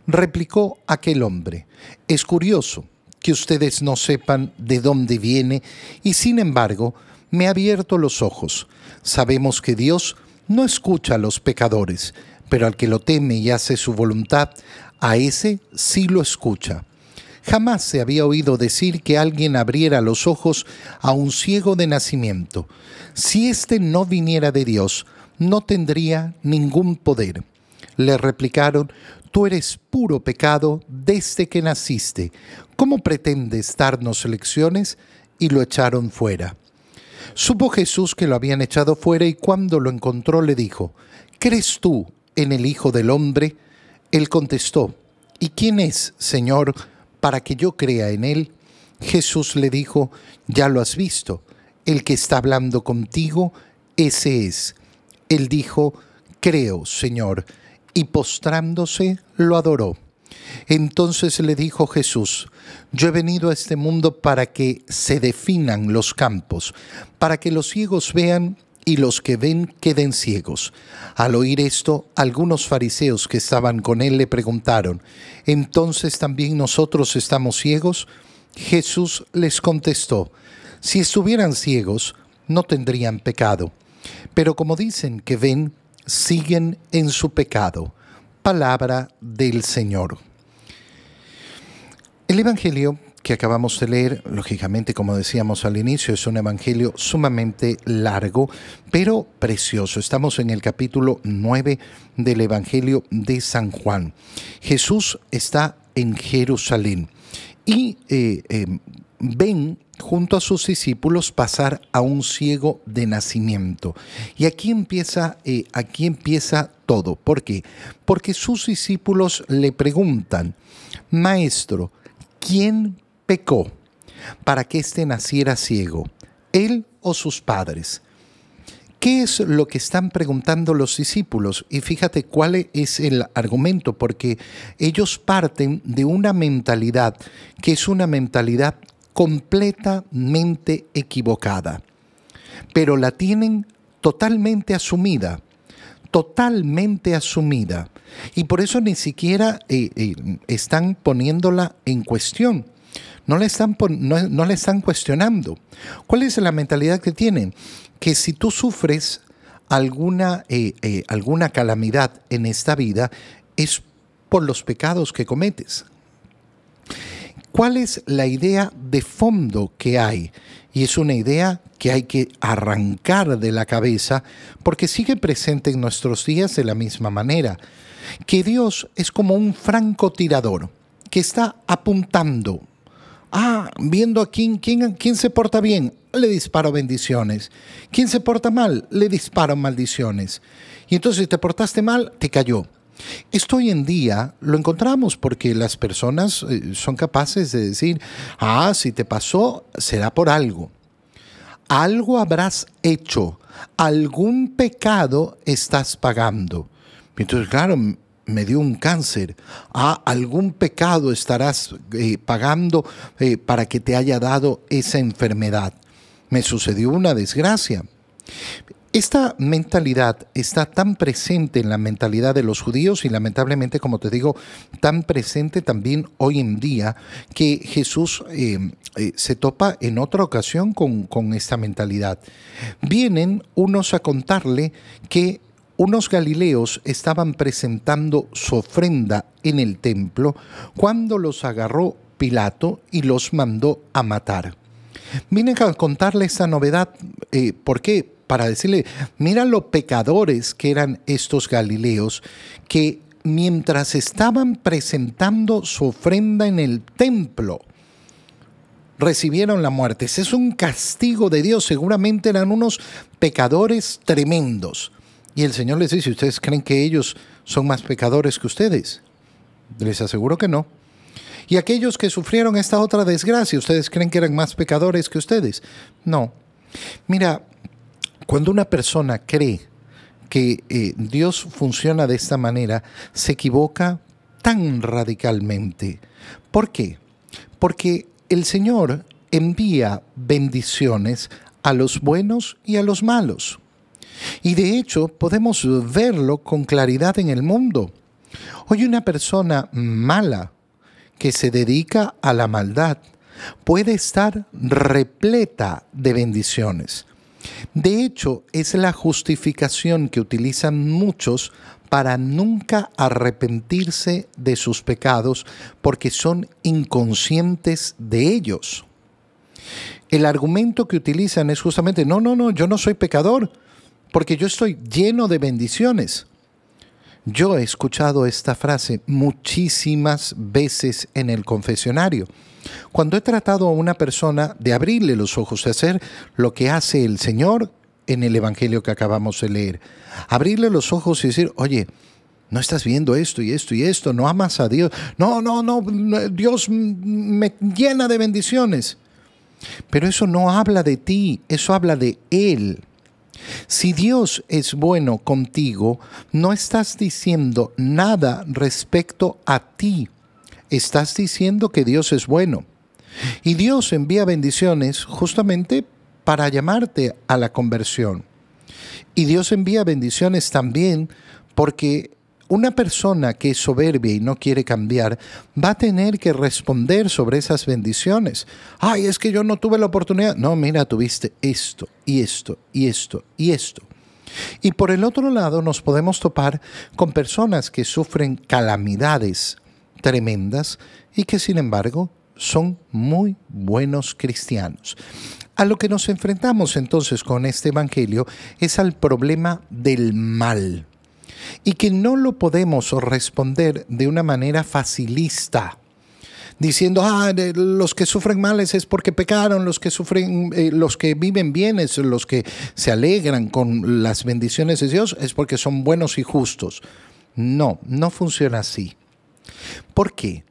Replicó 0.07 0.79
aquel 0.87 1.21
hombre, 1.21 1.67
es 2.07 2.23
curioso 2.25 2.85
ustedes 3.31 3.81
no 3.81 3.95
sepan 3.95 4.51
de 4.57 4.79
dónde 4.79 5.17
viene 5.17 5.63
y 6.03 6.13
sin 6.13 6.39
embargo 6.39 6.93
me 7.31 7.47
ha 7.47 7.51
abierto 7.51 7.97
los 7.97 8.21
ojos. 8.21 8.67
Sabemos 9.03 9.61
que 9.61 9.75
Dios 9.75 10.15
no 10.47 10.65
escucha 10.65 11.15
a 11.15 11.19
los 11.19 11.39
pecadores, 11.39 12.13
pero 12.49 12.67
al 12.67 12.75
que 12.75 12.87
lo 12.87 12.99
teme 12.99 13.35
y 13.35 13.51
hace 13.51 13.77
su 13.77 13.93
voluntad, 13.93 14.49
a 14.99 15.15
ese 15.15 15.59
sí 15.73 16.07
lo 16.07 16.21
escucha. 16.21 16.83
Jamás 17.43 17.83
se 17.83 18.01
había 18.01 18.25
oído 18.25 18.57
decir 18.57 19.01
que 19.01 19.17
alguien 19.17 19.55
abriera 19.55 20.01
los 20.01 20.27
ojos 20.27 20.65
a 20.99 21.11
un 21.13 21.31
ciego 21.31 21.75
de 21.75 21.87
nacimiento. 21.87 22.67
Si 23.13 23.49
éste 23.49 23.79
no 23.79 24.05
viniera 24.05 24.51
de 24.51 24.65
Dios, 24.65 25.05
no 25.37 25.61
tendría 25.61 26.35
ningún 26.43 26.95
poder. 26.95 27.43
Le 27.95 28.17
replicaron, 28.17 28.91
tú 29.31 29.45
eres 29.45 29.79
puro 29.89 30.19
pecado 30.19 30.81
desde 30.87 31.47
que 31.47 31.61
naciste. 31.61 32.31
¿Cómo 32.75 32.99
pretendes 32.99 33.75
darnos 33.77 34.25
lecciones? 34.25 34.97
Y 35.37 35.49
lo 35.49 35.61
echaron 35.61 36.11
fuera. 36.11 36.55
Supo 37.33 37.69
Jesús 37.69 38.15
que 38.15 38.27
lo 38.27 38.35
habían 38.35 38.61
echado 38.61 38.95
fuera 38.95 39.25
y 39.25 39.33
cuando 39.33 39.79
lo 39.79 39.89
encontró 39.89 40.41
le 40.41 40.55
dijo, 40.55 40.93
¿crees 41.37 41.79
tú 41.79 42.11
en 42.35 42.51
el 42.51 42.65
Hijo 42.65 42.91
del 42.91 43.09
Hombre? 43.09 43.55
Él 44.11 44.29
contestó, 44.29 44.95
¿y 45.39 45.49
quién 45.49 45.79
es, 45.79 46.13
Señor? 46.17 46.73
para 47.19 47.41
que 47.41 47.55
yo 47.55 47.73
crea 47.73 48.09
en 48.09 48.23
él? 48.23 48.51
Jesús 49.01 49.55
le 49.55 49.69
dijo, 49.69 50.11
ya 50.47 50.67
lo 50.67 50.81
has 50.81 50.95
visto, 50.95 51.41
el 51.85 52.03
que 52.03 52.13
está 52.13 52.37
hablando 52.37 52.83
contigo, 52.83 53.53
ese 53.95 54.45
es. 54.45 54.75
Él 55.29 55.47
dijo, 55.47 55.93
creo, 56.39 56.85
Señor, 56.85 57.45
y 57.93 58.05
postrándose 58.05 59.19
lo 59.37 59.57
adoró. 59.57 59.97
Entonces 60.67 61.39
le 61.39 61.55
dijo 61.55 61.87
Jesús, 61.87 62.47
yo 62.91 63.07
he 63.07 63.11
venido 63.11 63.49
a 63.49 63.53
este 63.53 63.75
mundo 63.75 64.19
para 64.21 64.47
que 64.47 64.83
se 64.87 65.19
definan 65.19 65.93
los 65.93 66.13
campos, 66.13 66.73
para 67.17 67.39
que 67.39 67.51
los 67.51 67.69
ciegos 67.69 68.13
vean 68.13 68.57
y 68.85 68.97
los 68.97 69.21
que 69.21 69.37
ven 69.37 69.73
queden 69.79 70.13
ciegos. 70.13 70.73
Al 71.15 71.35
oír 71.35 71.59
esto, 71.59 72.07
algunos 72.15 72.67
fariseos 72.67 73.27
que 73.27 73.37
estaban 73.37 73.79
con 73.79 74.01
él 74.01 74.17
le 74.17 74.27
preguntaron, 74.27 75.01
¿entonces 75.45 76.17
también 76.17 76.57
nosotros 76.57 77.15
estamos 77.15 77.57
ciegos? 77.57 78.07
Jesús 78.55 79.25
les 79.33 79.61
contestó, 79.61 80.31
si 80.79 80.99
estuvieran 80.99 81.53
ciegos, 81.53 82.15
no 82.47 82.63
tendrían 82.63 83.19
pecado, 83.19 83.71
pero 84.33 84.55
como 84.55 84.75
dicen 84.75 85.19
que 85.19 85.37
ven, 85.37 85.73
siguen 86.09 86.77
en 86.91 87.09
su 87.09 87.29
pecado. 87.31 87.93
Palabra 88.41 89.09
del 89.21 89.63
Señor. 89.63 90.17
El 92.27 92.39
Evangelio 92.39 92.99
que 93.23 93.33
acabamos 93.33 93.79
de 93.79 93.87
leer, 93.87 94.23
lógicamente, 94.25 94.93
como 94.93 95.15
decíamos 95.15 95.65
al 95.65 95.77
inicio, 95.77 96.13
es 96.13 96.25
un 96.25 96.37
evangelio 96.37 96.93
sumamente 96.95 97.77
largo, 97.85 98.49
pero 98.91 99.27
precioso. 99.39 99.99
Estamos 99.99 100.39
en 100.39 100.49
el 100.49 100.61
capítulo 100.61 101.19
9 101.23 101.79
del 102.17 102.41
Evangelio 102.41 103.03
de 103.11 103.41
San 103.41 103.71
Juan. 103.71 104.13
Jesús 104.61 105.19
está 105.31 105.77
en 105.95 106.15
Jerusalén 106.15 107.09
y 107.65 107.97
eh, 108.07 108.43
em, 108.49 108.79
ven 109.19 109.79
junto 109.99 110.37
a 110.37 110.41
sus 110.41 110.67
discípulos 110.67 111.31
pasar 111.31 111.81
a 111.91 112.01
un 112.01 112.23
ciego 112.23 112.81
de 112.85 113.05
nacimiento. 113.05 113.95
Y 114.37 114.45
aquí 114.45 114.71
empieza, 114.71 115.37
eh, 115.43 115.65
aquí 115.73 116.05
empieza 116.05 116.71
todo. 116.85 117.15
¿Por 117.15 117.43
qué? 117.43 117.63
Porque 118.05 118.33
sus 118.33 118.65
discípulos 118.65 119.43
le 119.47 119.71
preguntan, 119.71 120.55
Maestro, 121.11 121.91
¿quién 122.39 122.97
pecó 123.25 123.71
para 124.43 124.63
que 124.63 124.79
éste 124.79 125.05
naciera 125.05 125.55
ciego? 125.55 126.05
¿Él 126.53 126.85
o 127.01 127.13
sus 127.13 127.41
padres? 127.41 128.01
¿Qué 128.99 129.21
es 129.21 129.39
lo 129.39 129.65
que 129.65 129.77
están 129.77 130.09
preguntando 130.09 130.73
los 130.73 130.97
discípulos? 130.97 131.65
Y 131.69 131.79
fíjate 131.79 132.23
cuál 132.25 132.69
es 132.73 132.99
el 132.99 133.25
argumento, 133.33 133.97
porque 133.97 134.37
ellos 134.77 135.17
parten 135.17 135.81
de 135.85 136.03
una 136.03 136.33
mentalidad 136.33 137.15
que 137.61 137.71
es 137.71 137.87
una 137.87 138.07
mentalidad 138.07 138.75
completamente 139.19 140.85
equivocada, 140.93 141.81
pero 142.73 142.95
la 142.95 143.11
tienen 143.11 143.67
totalmente 143.99 144.73
asumida. 144.73 145.41
totalmente 146.09 147.13
asumida 147.13 147.89
y 148.33 148.45
por 148.45 148.61
eso 148.61 148.79
ni 148.79 148.95
siquiera 148.95 149.59
eh, 149.67 149.89
eh, 149.95 150.15
están 150.47 150.95
poniéndola 150.95 151.75
en 151.85 152.03
cuestión. 152.05 152.65
No 153.27 153.37
le, 153.37 153.45
están 153.45 153.75
no, 153.89 154.45
le 154.45 154.53
están 154.53 154.79
cuestionando. 154.79 155.57
¿Cuál 156.07 156.23
es 156.23 156.37
la 156.37 156.53
mentalidad 156.53 157.01
que 157.01 157.11
tienen? 157.11 157.53
Que 157.99 158.15
si 158.15 158.31
tú 158.31 158.51
sufres 158.51 159.21
alguna, 159.67 160.45
eh, 160.47 161.03
alguna 161.09 161.49
calamidad 161.49 162.21
en 162.29 162.45
esta 162.45 162.73
vida, 162.73 163.11
es 163.57 163.83
por 164.29 164.43
los 164.43 164.63
pecados 164.63 165.11
que 165.11 165.25
cometes. 165.25 165.85
¿Cuál 167.51 167.77
es 167.77 168.03
la 168.05 168.27
idea 168.27 168.71
de 168.75 169.01
fondo 169.01 169.71
que 169.77 169.99
hay? 169.99 170.31
Y 170.73 170.83
es 170.83 170.97
una 170.97 171.13
idea 171.13 171.61
que 171.77 171.91
hay 171.91 172.03
que 172.03 172.29
arrancar 172.39 173.39
de 173.39 173.51
la 173.51 173.65
cabeza 173.65 174.23
porque 174.63 174.87
sigue 174.87 175.15
presente 175.15 175.71
en 175.71 175.81
nuestros 175.81 176.25
días 176.25 176.55
de 176.55 176.63
la 176.63 176.75
misma 176.75 177.09
manera, 177.09 177.57
que 178.25 178.43
Dios 178.43 178.87
es 178.95 179.11
como 179.11 179.33
un 179.33 179.53
francotirador 179.53 180.69
que 181.09 181.19
está 181.19 181.55
apuntando. 181.67 182.61
Ah, 183.31 183.69
viendo 183.79 184.21
a 184.21 184.29
quién, 184.29 184.57
quién, 184.57 184.93
quién 184.93 185.15
se 185.15 185.29
porta 185.29 185.61
bien, 185.61 185.93
le 186.13 186.27
disparo 186.27 186.71
bendiciones. 186.71 187.51
¿Quién 187.91 188.07
se 188.07 188.19
porta 188.19 188.51
mal? 188.51 188.87
Le 188.89 189.09
disparo 189.09 189.55
maldiciones. 189.55 190.41
Y 190.87 190.95
entonces 190.95 191.21
si 191.21 191.27
te 191.27 191.37
portaste 191.37 191.81
mal, 191.81 192.11
te 192.17 192.29
cayó. 192.29 192.65
Esto 193.31 193.57
hoy 193.57 193.69
en 193.69 193.85
día 193.85 194.35
lo 194.41 194.57
encontramos 194.57 195.17
porque 195.17 195.55
las 195.55 195.77
personas 195.77 196.45
eh, 196.49 196.71
son 196.73 196.95
capaces 196.95 197.51
de 197.51 197.69
decir, 197.69 198.01
ah, 198.39 198.73
si 198.73 198.91
te 198.91 199.05
pasó, 199.05 199.65
será 199.77 200.13
por 200.13 200.29
algo. 200.29 200.71
Algo 201.67 202.17
habrás 202.17 202.65
hecho, 202.81 203.39
algún 203.77 204.55
pecado 204.55 205.37
estás 205.45 205.95
pagando. 205.95 206.67
Entonces, 207.15 207.49
claro, 207.49 207.75
me 208.29 208.45
dio 208.45 208.59
un 208.59 208.75
cáncer. 208.75 209.35
Ah, 209.73 210.01
algún 210.05 210.53
pecado 210.53 211.11
estarás 211.11 211.75
eh, 211.93 212.17
pagando 212.17 212.85
eh, 213.19 213.37
para 213.37 213.65
que 213.65 213.79
te 213.79 213.95
haya 213.95 214.19
dado 214.19 214.61
esa 214.69 214.99
enfermedad. 214.99 215.73
Me 216.29 216.41
sucedió 216.41 216.89
una 216.91 217.13
desgracia. 217.13 217.83
Esta 218.91 219.35
mentalidad 219.37 220.17
está 220.33 220.65
tan 220.65 220.95
presente 220.95 221.59
en 221.59 221.69
la 221.69 221.77
mentalidad 221.77 222.33
de 222.33 222.41
los 222.41 222.61
judíos 222.61 223.05
y 223.05 223.09
lamentablemente, 223.09 223.79
como 223.79 223.99
te 223.99 224.09
digo, 224.09 224.35
tan 224.81 225.03
presente 225.03 225.61
también 225.61 226.09
hoy 226.17 226.39
en 226.39 226.59
día 226.59 226.95
que 227.35 227.61
Jesús 227.63 228.23
eh, 228.31 228.71
eh, 228.95 229.11
se 229.15 229.35
topa 229.35 229.77
en 229.79 229.99
otra 229.99 230.23
ocasión 230.23 230.73
con, 230.73 231.03
con 231.03 231.35
esta 231.35 231.55
mentalidad. 231.55 232.17
Vienen 232.81 233.43
unos 233.53 233.93
a 233.93 233.99
contarle 233.99 234.73
que 235.07 235.39
unos 235.77 236.09
galileos 236.09 236.81
estaban 236.83 237.35
presentando 237.35 238.27
su 238.33 238.55
ofrenda 238.55 239.25
en 239.43 239.59
el 239.59 239.77
templo 239.77 240.35
cuando 240.75 241.19
los 241.19 241.45
agarró 241.45 241.95
Pilato 242.17 242.81
y 242.89 243.03
los 243.03 243.33
mandó 243.33 243.83
a 243.93 244.01
matar. 244.01 244.57
Vienen 245.29 245.55
a 245.61 245.73
contarle 245.73 246.25
esta 246.25 246.47
novedad. 246.47 246.89
Eh, 247.31 247.53
¿Por 247.53 247.81
qué? 247.81 248.18
Para 248.29 248.47
decirle, 248.47 248.85
mira 249.17 249.43
lo 249.43 249.71
pecadores 249.71 250.53
que 250.53 250.69
eran 250.69 251.01
estos 251.07 251.49
galileos, 251.49 252.21
que 252.67 253.01
mientras 253.23 253.95
estaban 253.95 254.55
presentando 254.55 255.65
su 255.65 255.85
ofrenda 255.85 256.45
en 256.45 256.59
el 256.59 256.81
templo, 256.81 257.59
recibieron 258.99 259.63
la 259.63 259.71
muerte. 259.71 260.05
Ese 260.05 260.21
es 260.21 260.31
un 260.31 260.51
castigo 260.51 261.31
de 261.31 261.41
Dios. 261.41 261.65
Seguramente 261.65 262.29
eran 262.29 262.51
unos 262.51 262.79
pecadores 263.17 263.99
tremendos. 264.05 264.91
Y 265.33 265.43
el 265.43 265.53
Señor 265.53 265.79
les 265.79 265.89
dice, 265.89 266.11
¿ustedes 266.11 266.39
creen 266.39 266.61
que 266.61 266.83
ellos 266.83 267.17
son 267.45 267.65
más 267.65 267.81
pecadores 267.81 268.37
que 268.37 268.45
ustedes? 268.45 269.01
Les 269.79 270.01
aseguro 270.01 270.37
que 270.37 270.47
no. 270.47 270.67
Y 271.47 271.57
aquellos 271.57 271.97
que 271.97 272.11
sufrieron 272.11 272.57
esta 272.57 272.79
otra 272.79 273.05
desgracia, 273.05 273.57
¿ustedes 273.57 273.89
creen 273.89 274.11
que 274.11 274.19
eran 274.19 274.35
más 274.35 274.53
pecadores 274.53 275.09
que 275.09 275.17
ustedes? 275.17 275.63
No. 276.05 276.31
Mira, 277.07 277.41
cuando 278.29 278.51
una 278.51 278.65
persona 278.65 279.17
cree 279.17 279.59
que 280.29 280.63
eh, 280.69 280.93
Dios 280.97 281.47
funciona 281.49 282.05
de 282.05 282.13
esta 282.13 282.37
manera, 282.37 282.83
se 283.11 283.31
equivoca 283.31 284.01
tan 284.43 284.83
radicalmente. 284.83 285.99
¿Por 286.51 286.71
qué? 286.71 286.99
Porque 287.57 288.07
el 288.29 288.45
Señor 288.45 289.03
envía 289.31 290.03
bendiciones 290.15 291.31
a 291.63 291.73
los 291.73 292.01
buenos 292.01 292.57
y 292.63 292.75
a 292.75 292.83
los 292.83 293.01
malos. 293.01 293.57
Y 294.43 294.53
de 294.53 294.77
hecho 294.77 295.07
podemos 295.07 295.67
verlo 295.91 296.37
con 296.37 296.65
claridad 296.65 297.17
en 297.17 297.29
el 297.29 297.41
mundo. 297.41 297.91
Hoy 298.67 298.85
una 298.85 299.03
persona 299.03 299.69
mala 299.71 300.51
que 301.17 301.31
se 301.31 301.49
dedica 301.49 302.13
a 302.21 302.33
la 302.33 302.47
maldad 302.47 302.99
puede 303.63 303.93
estar 303.93 304.45
repleta 304.53 305.87
de 305.93 306.13
bendiciones. 306.13 307.07
De 307.73 308.03
hecho, 308.03 308.43
es 308.51 308.73
la 308.73 308.91
justificación 308.91 310.09
que 310.09 310.19
utilizan 310.19 310.89
muchos 310.89 311.51
para 311.89 312.17
nunca 312.17 312.91
arrepentirse 312.97 314.27
de 314.37 314.55
sus 314.55 314.83
pecados 314.83 315.45
porque 315.81 316.11
son 316.11 316.47
inconscientes 316.63 317.95
de 317.97 318.27
ellos. 318.27 318.85
El 320.09 320.25
argumento 320.25 320.87
que 320.87 320.97
utilizan 320.97 321.49
es 321.49 321.61
justamente, 321.61 322.05
no, 322.05 322.21
no, 322.21 322.35
no, 322.35 322.51
yo 322.51 322.67
no 322.67 322.77
soy 322.77 322.93
pecador 322.93 323.51
porque 324.11 324.37
yo 324.37 324.47
estoy 324.47 324.77
lleno 324.89 325.27
de 325.27 325.37
bendiciones. 325.37 326.27
Yo 327.31 327.57
he 327.57 327.63
escuchado 327.63 328.25
esta 328.25 328.55
frase 328.55 329.01
muchísimas 329.05 330.33
veces 330.35 331.07
en 331.13 331.29
el 331.29 331.45
confesionario. 331.45 332.27
Cuando 332.91 333.17
he 333.17 333.21
tratado 333.21 333.67
a 333.67 333.71
una 333.71 333.93
persona 333.93 334.55
de 334.59 334.73
abrirle 334.73 335.15
los 335.15 335.37
ojos, 335.37 335.63
de 335.63 335.71
hacer 335.71 336.01
lo 336.35 336.53
que 336.53 336.69
hace 336.69 337.05
el 337.05 337.19
Señor 337.19 337.71
en 338.07 338.23
el 338.23 338.35
Evangelio 338.35 338.81
que 338.81 338.91
acabamos 338.91 339.41
de 339.41 339.49
leer, 339.49 339.79
abrirle 340.27 340.71
los 340.71 340.91
ojos 340.91 341.23
y 341.23 341.27
decir, 341.27 341.51
oye, 341.55 341.87
no 342.49 342.59
estás 342.59 342.83
viendo 342.83 343.15
esto 343.15 343.43
y 343.43 343.51
esto 343.51 343.75
y 343.75 343.83
esto, 343.83 344.11
no 344.11 344.27
amas 344.27 344.59
a 344.59 344.67
Dios, 344.67 344.91
no, 345.17 345.41
no, 345.41 345.61
no, 345.61 345.81
Dios 346.31 346.67
me 346.69 347.53
llena 347.59 348.07
de 348.07 348.17
bendiciones. 348.17 348.97
Pero 349.89 350.07
eso 350.07 350.25
no 350.25 350.49
habla 350.49 350.81
de 350.81 350.97
ti, 350.97 351.41
eso 351.47 351.73
habla 351.73 351.95
de 351.95 352.17
Él. 352.31 352.79
Si 353.67 353.93
Dios 353.93 354.43
es 354.47 354.73
bueno 354.73 355.17
contigo, 355.17 355.99
no 356.31 356.53
estás 356.53 356.97
diciendo 356.97 357.73
nada 357.77 358.45
respecto 358.47 359.39
a 359.45 359.59
ti 359.59 360.09
estás 360.69 361.15
diciendo 361.15 361.69
que 361.69 361.83
Dios 361.83 362.13
es 362.13 362.27
bueno. 362.27 362.65
Y 363.43 363.55
Dios 363.55 363.91
envía 363.91 364.25
bendiciones 364.25 365.03
justamente 365.03 365.85
para 366.23 366.47
llamarte 366.49 367.15
a 367.27 367.37
la 367.37 367.51
conversión. 367.51 368.23
Y 369.15 369.25
Dios 369.25 369.51
envía 369.51 369.83
bendiciones 369.83 370.51
también 370.51 371.09
porque 371.55 372.11
una 372.49 372.71
persona 372.71 373.33
que 373.35 373.51
es 373.51 373.57
soberbia 373.57 374.13
y 374.13 374.19
no 374.19 374.35
quiere 374.35 374.65
cambiar 374.65 375.17
va 375.57 375.69
a 375.69 375.77
tener 375.77 376.19
que 376.19 376.33
responder 376.33 377.09
sobre 377.09 377.37
esas 377.37 377.65
bendiciones. 377.65 378.47
Ay, 378.79 379.05
es 379.05 379.17
que 379.17 379.31
yo 379.31 379.43
no 379.43 379.57
tuve 379.57 379.77
la 379.77 379.85
oportunidad. 379.85 380.35
No, 380.35 380.55
mira, 380.55 380.83
tuviste 380.85 381.31
esto 381.41 381.87
y 382.05 382.21
esto 382.21 382.57
y 382.73 382.87
esto 382.87 383.23
y 383.37 383.51
esto. 383.51 383.83
Y 384.61 384.71
por 384.73 384.91
el 384.91 385.03
otro 385.03 385.29
lado 385.29 385.61
nos 385.61 385.81
podemos 385.81 386.19
topar 386.19 386.59
con 386.95 387.11
personas 387.11 387.71
que 387.71 387.85
sufren 387.85 388.35
calamidades 388.35 389.57
tremendas 390.01 390.79
y 391.15 391.23
que 391.23 391.39
sin 391.39 391.57
embargo 391.57 392.11
son 392.35 392.79
muy 392.91 393.35
buenos 393.49 394.15
cristianos. 394.15 394.97
A 395.55 395.65
lo 395.65 395.77
que 395.77 395.89
nos 395.89 396.09
enfrentamos 396.09 396.77
entonces 396.77 397.23
con 397.23 397.45
este 397.45 397.69
Evangelio 397.69 398.25
es 398.59 398.79
al 398.79 398.93
problema 398.93 399.61
del 399.69 400.13
mal 400.13 400.87
y 401.63 401.73
que 401.73 401.91
no 401.91 402.15
lo 402.15 402.33
podemos 402.37 402.91
responder 402.91 403.85
de 403.87 404.07
una 404.07 404.23
manera 404.23 404.63
facilista 404.63 405.77
diciendo, 406.59 407.01
ah, 407.03 407.33
los 407.55 407.95
que 407.95 408.05
sufren 408.05 408.39
males 408.39 408.75
es 408.75 408.85
porque 408.85 409.11
pecaron, 409.11 409.65
los 409.65 409.79
que 409.79 409.89
sufren, 409.89 410.51
eh, 410.53 410.69
los 410.71 410.97
que 410.97 411.15
viven 411.15 411.53
bienes, 411.53 411.97
los 411.97 412.25
que 412.25 412.45
se 412.75 412.91
alegran 412.91 413.47
con 413.47 414.03
las 414.03 414.25
bendiciones 414.25 414.81
de 414.81 414.89
Dios 414.89 415.15
es 415.19 415.33
porque 415.33 415.57
son 415.57 415.83
buenos 415.83 416.17
y 416.17 416.23
justos. 416.23 416.81
No, 417.35 417.79
no 417.85 418.09
funciona 418.09 418.59
así. 418.59 418.95
¿Por 419.93 420.13
qué? 420.13 420.43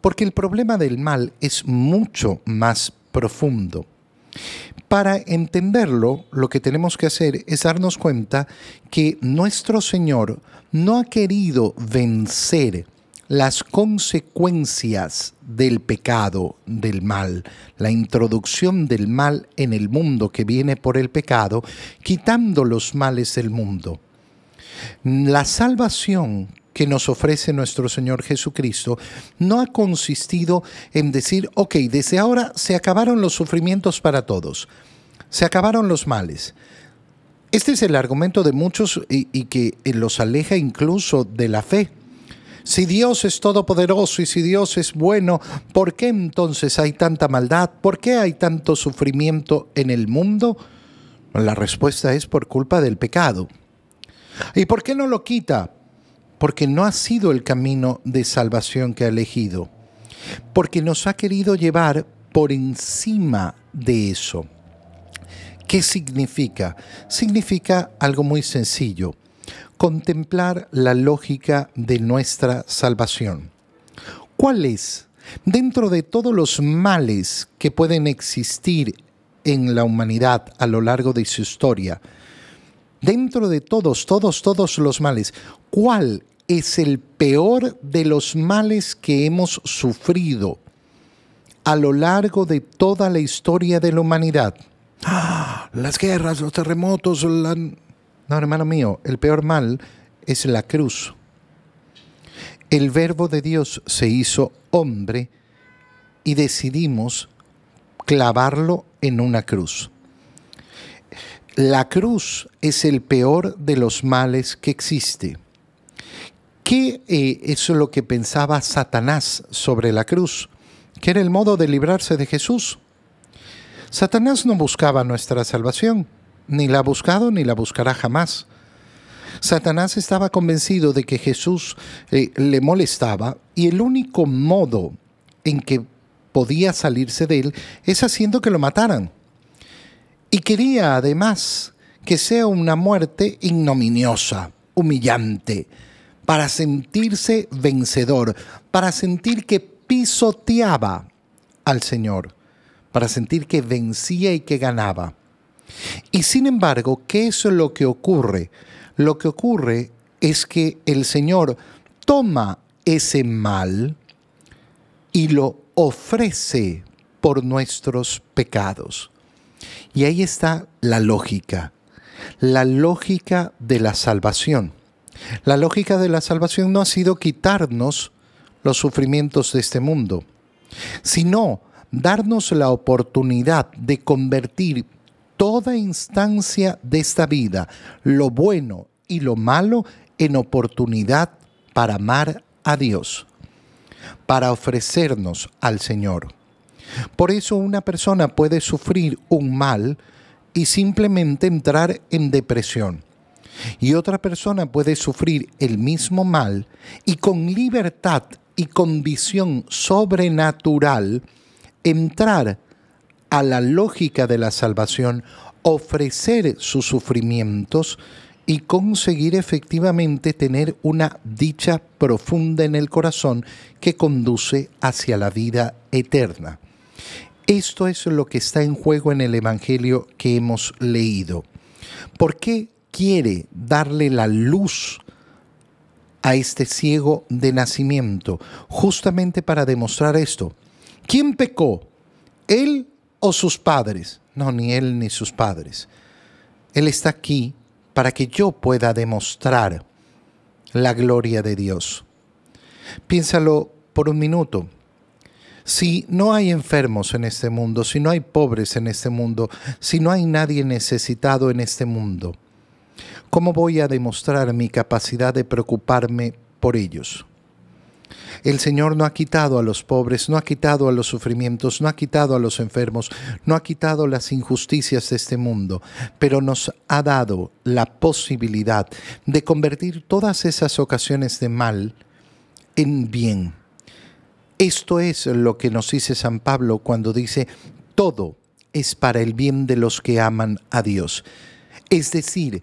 Porque 0.00 0.24
el 0.24 0.32
problema 0.32 0.76
del 0.76 0.98
mal 0.98 1.32
es 1.40 1.64
mucho 1.64 2.40
más 2.44 2.92
profundo. 3.12 3.86
Para 4.92 5.16
entenderlo, 5.16 6.26
lo 6.32 6.50
que 6.50 6.60
tenemos 6.60 6.98
que 6.98 7.06
hacer 7.06 7.44
es 7.46 7.62
darnos 7.62 7.96
cuenta 7.96 8.46
que 8.90 9.16
nuestro 9.22 9.80
Señor 9.80 10.42
no 10.70 10.98
ha 10.98 11.04
querido 11.04 11.72
vencer 11.78 12.84
las 13.26 13.64
consecuencias 13.64 15.32
del 15.40 15.80
pecado, 15.80 16.56
del 16.66 17.00
mal, 17.00 17.42
la 17.78 17.90
introducción 17.90 18.86
del 18.86 19.08
mal 19.08 19.48
en 19.56 19.72
el 19.72 19.88
mundo 19.88 20.28
que 20.28 20.44
viene 20.44 20.76
por 20.76 20.98
el 20.98 21.08
pecado, 21.08 21.64
quitando 22.02 22.62
los 22.66 22.94
males 22.94 23.34
del 23.34 23.48
mundo. 23.48 23.98
La 25.04 25.46
salvación 25.46 26.48
que 26.72 26.86
nos 26.86 27.08
ofrece 27.08 27.52
nuestro 27.52 27.88
Señor 27.88 28.22
Jesucristo 28.22 28.98
no 29.38 29.60
ha 29.60 29.66
consistido 29.66 30.62
en 30.92 31.12
decir, 31.12 31.50
ok, 31.54 31.74
desde 31.90 32.18
ahora 32.18 32.52
se 32.54 32.74
acabaron 32.74 33.20
los 33.20 33.34
sufrimientos 33.34 34.00
para 34.00 34.26
todos, 34.26 34.68
se 35.30 35.44
acabaron 35.44 35.88
los 35.88 36.06
males. 36.06 36.54
Este 37.50 37.72
es 37.72 37.82
el 37.82 37.96
argumento 37.96 38.42
de 38.42 38.52
muchos 38.52 39.00
y, 39.10 39.28
y 39.32 39.44
que 39.44 39.76
los 39.84 40.20
aleja 40.20 40.56
incluso 40.56 41.24
de 41.24 41.48
la 41.48 41.62
fe. 41.62 41.90
Si 42.64 42.86
Dios 42.86 43.24
es 43.24 43.40
todopoderoso 43.40 44.22
y 44.22 44.26
si 44.26 44.40
Dios 44.40 44.78
es 44.78 44.94
bueno, 44.94 45.40
¿por 45.72 45.94
qué 45.94 46.08
entonces 46.08 46.78
hay 46.78 46.92
tanta 46.92 47.28
maldad? 47.28 47.70
¿Por 47.80 47.98
qué 47.98 48.14
hay 48.14 48.34
tanto 48.34 48.76
sufrimiento 48.76 49.68
en 49.74 49.90
el 49.90 50.06
mundo? 50.06 50.56
La 51.34 51.54
respuesta 51.54 52.14
es 52.14 52.26
por 52.26 52.46
culpa 52.46 52.80
del 52.80 52.98
pecado. 52.98 53.48
¿Y 54.54 54.66
por 54.66 54.82
qué 54.82 54.94
no 54.94 55.06
lo 55.06 55.24
quita? 55.24 55.72
Porque 56.42 56.66
no 56.66 56.84
ha 56.84 56.90
sido 56.90 57.30
el 57.30 57.44
camino 57.44 58.00
de 58.02 58.24
salvación 58.24 58.94
que 58.94 59.04
ha 59.04 59.08
elegido. 59.08 59.68
Porque 60.52 60.82
nos 60.82 61.06
ha 61.06 61.14
querido 61.14 61.54
llevar 61.54 62.04
por 62.32 62.50
encima 62.50 63.54
de 63.72 64.10
eso. 64.10 64.44
¿Qué 65.68 65.82
significa? 65.82 66.74
Significa 67.08 67.92
algo 68.00 68.24
muy 68.24 68.42
sencillo 68.42 69.14
contemplar 69.76 70.66
la 70.72 70.94
lógica 70.94 71.70
de 71.76 72.00
nuestra 72.00 72.64
salvación. 72.66 73.50
¿Cuál 74.36 74.64
es? 74.64 75.06
Dentro 75.44 75.90
de 75.90 76.02
todos 76.02 76.34
los 76.34 76.60
males 76.60 77.46
que 77.56 77.70
pueden 77.70 78.08
existir 78.08 78.96
en 79.44 79.76
la 79.76 79.84
humanidad 79.84 80.52
a 80.58 80.66
lo 80.66 80.80
largo 80.80 81.12
de 81.12 81.24
su 81.24 81.42
historia, 81.42 82.00
dentro 83.00 83.48
de 83.48 83.60
todos, 83.60 84.06
todos, 84.06 84.42
todos 84.42 84.78
los 84.78 85.00
males, 85.00 85.32
¿cuál 85.70 86.24
es 86.48 86.78
el 86.78 86.98
peor 86.98 87.78
de 87.82 88.04
los 88.04 88.36
males 88.36 88.94
que 88.94 89.26
hemos 89.26 89.60
sufrido 89.64 90.58
a 91.64 91.76
lo 91.76 91.92
largo 91.92 92.44
de 92.44 92.60
toda 92.60 93.10
la 93.10 93.20
historia 93.20 93.80
de 93.80 93.92
la 93.92 94.00
humanidad? 94.00 94.54
¡Ah! 95.04 95.70
Las 95.72 95.98
guerras, 95.98 96.40
los 96.42 96.52
terremotos, 96.52 97.24
la... 97.24 97.54
No, 97.54 98.36
hermano 98.36 98.66
mío, 98.66 99.00
el 99.04 99.16
peor 99.16 99.42
mal 99.42 99.80
es 100.26 100.44
la 100.44 100.62
cruz. 100.62 101.14
El 102.68 102.90
verbo 102.90 103.28
de 103.28 103.40
Dios 103.40 103.82
se 103.86 104.08
hizo 104.08 104.52
hombre 104.70 105.30
y 106.24 106.34
decidimos 106.34 107.30
clavarlo 108.04 108.84
en 109.00 109.20
una 109.20 109.42
cruz. 109.42 109.90
La 111.54 111.88
cruz 111.88 112.48
es 112.60 112.84
el 112.84 113.02
peor 113.02 113.56
de 113.58 113.76
los 113.76 114.04
males 114.04 114.56
que 114.56 114.70
existe. 114.70 115.36
¿Qué 116.62 117.02
eh, 117.08 117.40
es 117.42 117.68
lo 117.68 117.90
que 117.90 118.02
pensaba 118.02 118.60
Satanás 118.60 119.44
sobre 119.50 119.92
la 119.92 120.04
cruz? 120.04 120.48
¿Qué 121.00 121.10
era 121.10 121.20
el 121.20 121.30
modo 121.30 121.56
de 121.56 121.68
librarse 121.68 122.16
de 122.16 122.26
Jesús? 122.26 122.78
Satanás 123.90 124.46
no 124.46 124.54
buscaba 124.54 125.04
nuestra 125.04 125.44
salvación 125.44 126.06
ni 126.46 126.68
la 126.68 126.78
ha 126.78 126.82
buscado 126.82 127.30
ni 127.30 127.44
la 127.44 127.54
buscará 127.54 127.94
jamás. 127.94 128.46
Satanás 129.40 129.96
estaba 129.96 130.28
convencido 130.28 130.92
de 130.92 131.04
que 131.04 131.18
Jesús 131.18 131.76
eh, 132.10 132.30
le 132.36 132.60
molestaba 132.60 133.38
y 133.54 133.68
el 133.68 133.80
único 133.80 134.26
modo 134.26 134.92
en 135.44 135.60
que 135.60 135.82
podía 136.32 136.72
salirse 136.72 137.26
de 137.26 137.40
él 137.40 137.54
es 137.84 138.02
haciendo 138.02 138.40
que 138.40 138.50
lo 138.50 138.58
mataran. 138.58 139.10
Y 140.30 140.38
quería 140.38 140.96
además 140.96 141.74
que 142.04 142.18
sea 142.18 142.46
una 142.46 142.76
muerte 142.76 143.38
ignominiosa, 143.40 144.52
humillante, 144.74 145.66
para 146.32 146.48
sentirse 146.48 147.46
vencedor, 147.50 148.34
para 148.70 148.90
sentir 148.90 149.44
que 149.44 149.60
pisoteaba 149.60 151.06
al 151.66 151.82
Señor, 151.82 152.34
para 152.90 153.06
sentir 153.06 153.46
que 153.46 153.60
vencía 153.60 154.32
y 154.32 154.40
que 154.40 154.56
ganaba. 154.56 155.12
Y 156.10 156.22
sin 156.22 156.46
embargo, 156.46 157.02
¿qué 157.06 157.26
es 157.26 157.44
lo 157.44 157.74
que 157.74 157.84
ocurre? 157.84 158.50
Lo 158.96 159.18
que 159.18 159.28
ocurre 159.28 159.90
es 160.22 160.46
que 160.46 160.78
el 160.86 161.04
Señor 161.04 161.58
toma 162.06 162.60
ese 162.86 163.24
mal 163.24 163.94
y 165.12 165.28
lo 165.28 165.58
ofrece 165.74 166.82
por 167.20 167.44
nuestros 167.44 168.22
pecados. 168.32 169.10
Y 169.92 170.04
ahí 170.04 170.22
está 170.22 170.66
la 170.80 170.98
lógica, 170.98 171.74
la 172.40 172.64
lógica 172.64 173.52
de 173.58 173.80
la 173.80 173.92
salvación. 173.92 174.72
La 175.44 175.56
lógica 175.56 175.98
de 175.98 176.08
la 176.08 176.20
salvación 176.20 176.72
no 176.72 176.80
ha 176.80 176.84
sido 176.84 177.16
quitarnos 177.16 178.12
los 178.62 178.78
sufrimientos 178.78 179.52
de 179.52 179.60
este 179.60 179.80
mundo, 179.80 180.24
sino 181.02 181.60
darnos 181.90 182.52
la 182.52 182.70
oportunidad 182.70 183.70
de 183.72 183.98
convertir 183.98 184.86
toda 185.36 185.76
instancia 185.76 186.78
de 186.82 187.00
esta 187.00 187.26
vida, 187.26 187.68
lo 188.04 188.30
bueno 188.30 188.86
y 189.08 189.20
lo 189.20 189.36
malo, 189.36 189.84
en 190.18 190.36
oportunidad 190.36 191.30
para 191.72 191.96
amar 191.96 192.44
a 192.62 192.76
Dios, 192.76 193.26
para 194.26 194.52
ofrecernos 194.52 195.48
al 195.60 195.80
Señor. 195.80 196.28
Por 197.16 197.30
eso 197.30 197.56
una 197.56 197.80
persona 197.80 198.28
puede 198.28 198.60
sufrir 198.60 199.18
un 199.28 199.56
mal 199.56 199.98
y 200.54 200.66
simplemente 200.66 201.46
entrar 201.46 202.00
en 202.10 202.30
depresión. 202.30 203.02
Y 203.80 203.94
otra 203.94 204.20
persona 204.20 204.66
puede 204.66 204.96
sufrir 204.96 205.50
el 205.58 205.78
mismo 205.78 206.24
mal 206.24 206.66
y 207.04 207.16
con 207.16 207.46
libertad 207.46 208.24
y 208.56 208.66
condición 208.66 209.64
sobrenatural 209.68 211.22
entrar 211.84 212.58
a 213.30 213.42
la 213.42 213.60
lógica 213.60 214.26
de 214.26 214.38
la 214.38 214.50
salvación, 214.50 215.24
ofrecer 215.62 216.56
sus 216.58 216.86
sufrimientos 216.86 217.98
y 218.44 218.58
conseguir 218.60 219.36
efectivamente 219.36 220.32
tener 220.32 220.76
una 220.82 221.18
dicha 221.24 221.80
profunda 221.98 222.64
en 222.64 222.74
el 222.74 222.90
corazón 222.90 223.44
que 223.80 223.96
conduce 223.96 224.68
hacia 224.80 225.16
la 225.16 225.30
vida 225.30 225.74
eterna. 225.92 226.58
Esto 227.46 227.88
es 227.88 228.06
lo 228.06 228.26
que 228.26 228.38
está 228.38 228.62
en 228.62 228.74
juego 228.74 229.12
en 229.12 229.20
el 229.20 229.34
Evangelio 229.34 230.06
que 230.16 230.36
hemos 230.36 230.74
leído. 230.78 231.44
¿Por 232.18 232.36
qué 232.36 232.68
quiere 232.92 233.46
darle 233.50 234.08
la 234.10 234.28
luz 234.28 235.00
a 236.22 236.36
este 236.36 236.64
ciego 236.66 237.24
de 237.28 237.52
nacimiento? 237.52 238.38
Justamente 238.68 239.42
para 239.42 239.64
demostrar 239.64 240.16
esto. 240.16 240.54
¿Quién 241.06 241.34
pecó? 241.34 241.80
¿Él 242.46 242.86
o 243.24 243.32
sus 243.32 243.56
padres. 243.56 244.20
No, 244.34 244.50
ni 244.50 244.72
él 244.72 244.98
ni 244.98 245.08
sus 245.08 245.30
padres. 245.30 245.88
Él 246.74 246.88
está 246.88 247.10
aquí 247.10 247.54
para 247.94 248.10
que 248.10 248.26
yo 248.26 248.50
pueda 248.50 248.92
demostrar 248.92 249.84
la 250.72 250.92
gloria 250.92 251.40
de 251.40 251.54
Dios. 251.54 252.04
Piénsalo 253.06 253.70
por 253.92 254.08
un 254.08 254.18
minuto. 254.18 254.66
Si 255.62 256.04
no 256.08 256.34
hay 256.34 256.50
enfermos 256.50 257.14
en 257.14 257.22
este 257.22 257.48
mundo, 257.48 257.84
si 257.84 258.00
no 258.00 258.10
hay 258.10 258.18
pobres 258.18 258.74
en 258.74 258.88
este 258.88 259.08
mundo, 259.08 259.48
si 259.78 260.00
no 260.00 260.10
hay 260.10 260.26
nadie 260.26 260.64
necesitado 260.64 261.52
en 261.52 261.60
este 261.60 261.84
mundo, 261.84 262.34
¿cómo 263.32 263.54
voy 263.54 263.80
a 263.80 263.88
demostrar 263.88 264.52
mi 264.52 264.68
capacidad 264.68 265.32
de 265.32 265.42
preocuparme 265.42 266.34
por 266.60 266.76
ellos? 266.76 267.24
El 268.44 268.60
Señor 268.60 268.94
no 268.94 269.06
ha 269.06 269.14
quitado 269.14 269.58
a 269.58 269.62
los 269.62 269.82
pobres, 269.82 270.28
no 270.28 270.36
ha 270.36 270.42
quitado 270.42 270.86
a 270.86 270.92
los 270.92 271.06
sufrimientos, 271.06 271.80
no 271.80 271.88
ha 271.88 271.96
quitado 271.96 272.36
a 272.36 272.38
los 272.38 272.60
enfermos, 272.60 273.10
no 273.46 273.54
ha 273.54 273.62
quitado 273.62 274.06
las 274.06 274.32
injusticias 274.32 275.08
de 275.08 275.16
este 275.16 275.38
mundo, 275.38 275.80
pero 276.18 276.42
nos 276.42 276.74
ha 276.88 277.02
dado 277.02 277.52
la 277.64 277.86
posibilidad 277.86 278.86
de 279.24 279.42
convertir 279.42 280.04
todas 280.06 280.44
esas 280.44 280.78
ocasiones 280.78 281.40
de 281.40 281.48
mal 281.48 281.94
en 282.76 283.10
bien. 283.10 283.54
Esto 284.58 285.00
es 285.00 285.24
lo 285.24 285.56
que 285.56 285.70
nos 285.70 285.90
dice 285.90 286.14
San 286.14 286.38
Pablo 286.38 286.80
cuando 286.80 287.14
dice, 287.14 287.48
todo 287.94 288.36
es 288.74 288.94
para 288.94 289.22
el 289.22 289.32
bien 289.32 289.66
de 289.66 289.76
los 289.76 290.02
que 290.02 290.20
aman 290.20 290.58
a 290.70 290.82
Dios. 290.82 291.24
Es 291.88 292.10
decir, 292.10 292.62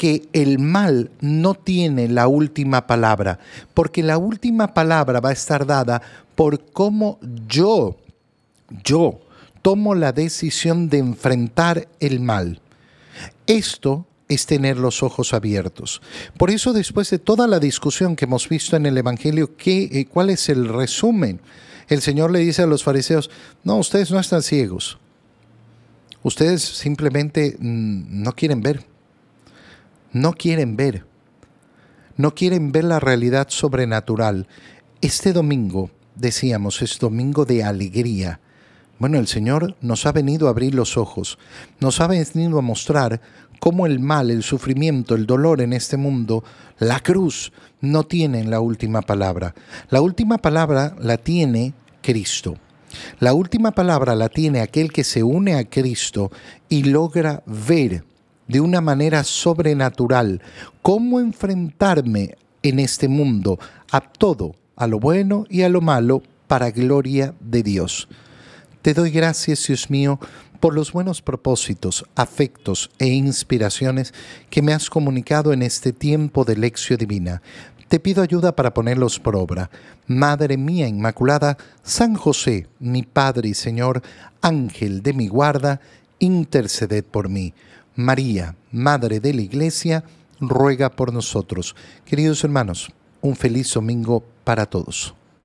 que 0.00 0.30
el 0.32 0.58
mal 0.58 1.10
no 1.20 1.52
tiene 1.52 2.08
la 2.08 2.26
última 2.26 2.86
palabra, 2.86 3.38
porque 3.74 4.02
la 4.02 4.16
última 4.16 4.72
palabra 4.72 5.20
va 5.20 5.28
a 5.28 5.34
estar 5.34 5.66
dada 5.66 6.00
por 6.34 6.64
cómo 6.72 7.18
yo, 7.46 7.98
yo, 8.82 9.20
tomo 9.60 9.94
la 9.94 10.12
decisión 10.12 10.88
de 10.88 10.96
enfrentar 10.96 11.86
el 12.00 12.18
mal. 12.20 12.62
Esto 13.46 14.06
es 14.26 14.46
tener 14.46 14.78
los 14.78 15.02
ojos 15.02 15.34
abiertos. 15.34 16.00
Por 16.38 16.50
eso, 16.50 16.72
después 16.72 17.10
de 17.10 17.18
toda 17.18 17.46
la 17.46 17.58
discusión 17.58 18.16
que 18.16 18.24
hemos 18.24 18.48
visto 18.48 18.76
en 18.76 18.86
el 18.86 18.96
Evangelio, 18.96 19.54
¿qué, 19.54 19.82
eh, 19.82 20.06
¿cuál 20.06 20.30
es 20.30 20.48
el 20.48 20.66
resumen? 20.66 21.42
El 21.88 22.00
Señor 22.00 22.30
le 22.30 22.38
dice 22.38 22.62
a 22.62 22.66
los 22.66 22.84
fariseos, 22.84 23.28
no, 23.64 23.76
ustedes 23.76 24.10
no 24.10 24.18
están 24.18 24.42
ciegos. 24.42 24.96
Ustedes 26.22 26.62
simplemente 26.62 27.54
mm, 27.58 28.22
no 28.22 28.32
quieren 28.32 28.62
ver 28.62 28.88
no 30.12 30.32
quieren 30.32 30.76
ver. 30.76 31.04
no 32.16 32.34
quieren 32.34 32.70
ver 32.70 32.84
la 32.84 33.00
realidad 33.00 33.46
sobrenatural. 33.48 34.46
Este 35.00 35.32
domingo, 35.32 35.90
decíamos, 36.16 36.82
es 36.82 36.98
domingo 36.98 37.46
de 37.46 37.64
alegría. 37.64 38.40
Bueno, 38.98 39.18
el 39.18 39.26
Señor 39.26 39.74
nos 39.80 40.04
ha 40.04 40.12
venido 40.12 40.46
a 40.46 40.50
abrir 40.50 40.74
los 40.74 40.98
ojos, 40.98 41.38
nos 41.80 42.02
ha 42.02 42.06
venido 42.06 42.58
a 42.58 42.62
mostrar 42.62 43.22
cómo 43.58 43.86
el 43.86 44.00
mal, 44.00 44.30
el 44.30 44.42
sufrimiento, 44.42 45.14
el 45.14 45.24
dolor 45.24 45.62
en 45.62 45.72
este 45.72 45.96
mundo, 45.96 46.44
la 46.78 47.00
cruz, 47.00 47.52
no 47.80 48.04
tienen 48.04 48.50
la 48.50 48.60
última 48.60 49.00
palabra. 49.00 49.54
La 49.88 50.02
última 50.02 50.36
palabra 50.36 50.94
la 50.98 51.16
tiene 51.16 51.72
Cristo. 52.02 52.56
La 53.20 53.32
última 53.32 53.70
palabra 53.70 54.14
la 54.14 54.28
tiene 54.28 54.60
aquel 54.60 54.92
que 54.92 55.04
se 55.04 55.22
une 55.22 55.54
a 55.54 55.64
Cristo 55.64 56.30
y 56.68 56.82
logra 56.82 57.42
ver 57.46 58.04
de 58.50 58.60
una 58.60 58.80
manera 58.80 59.22
sobrenatural 59.22 60.42
cómo 60.82 61.20
enfrentarme 61.20 62.36
en 62.62 62.80
este 62.80 63.08
mundo 63.08 63.58
a 63.90 64.00
todo, 64.00 64.56
a 64.76 64.86
lo 64.86 64.98
bueno 64.98 65.46
y 65.48 65.62
a 65.62 65.68
lo 65.68 65.80
malo, 65.80 66.22
para 66.46 66.70
gloria 66.70 67.32
de 67.38 67.62
Dios. 67.62 68.08
Te 68.82 68.92
doy 68.92 69.10
gracias, 69.10 69.66
Dios 69.68 69.88
mío, 69.88 70.18
por 70.58 70.74
los 70.74 70.92
buenos 70.92 71.22
propósitos, 71.22 72.04
afectos 72.16 72.90
e 72.98 73.06
inspiraciones 73.06 74.12
que 74.50 74.62
me 74.62 74.72
has 74.72 74.90
comunicado 74.90 75.52
en 75.52 75.62
este 75.62 75.92
tiempo 75.92 76.44
de 76.44 76.56
lección 76.56 76.98
divina. 76.98 77.42
Te 77.88 78.00
pido 78.00 78.22
ayuda 78.22 78.56
para 78.56 78.74
ponerlos 78.74 79.20
por 79.20 79.36
obra. 79.36 79.70
Madre 80.06 80.56
mía 80.56 80.88
Inmaculada, 80.88 81.56
San 81.82 82.14
José, 82.14 82.66
mi 82.80 83.04
Padre 83.04 83.50
y 83.50 83.54
Señor, 83.54 84.02
Ángel 84.42 85.02
de 85.02 85.12
mi 85.12 85.28
guarda, 85.28 85.80
interceded 86.18 87.04
por 87.04 87.28
mí. 87.28 87.54
María, 88.00 88.56
Madre 88.72 89.20
de 89.20 89.34
la 89.34 89.42
Iglesia, 89.42 90.04
ruega 90.40 90.90
por 90.90 91.12
nosotros. 91.12 91.76
Queridos 92.06 92.42
hermanos, 92.44 92.90
un 93.20 93.36
feliz 93.36 93.72
domingo 93.74 94.24
para 94.42 94.66
todos. 94.66 95.14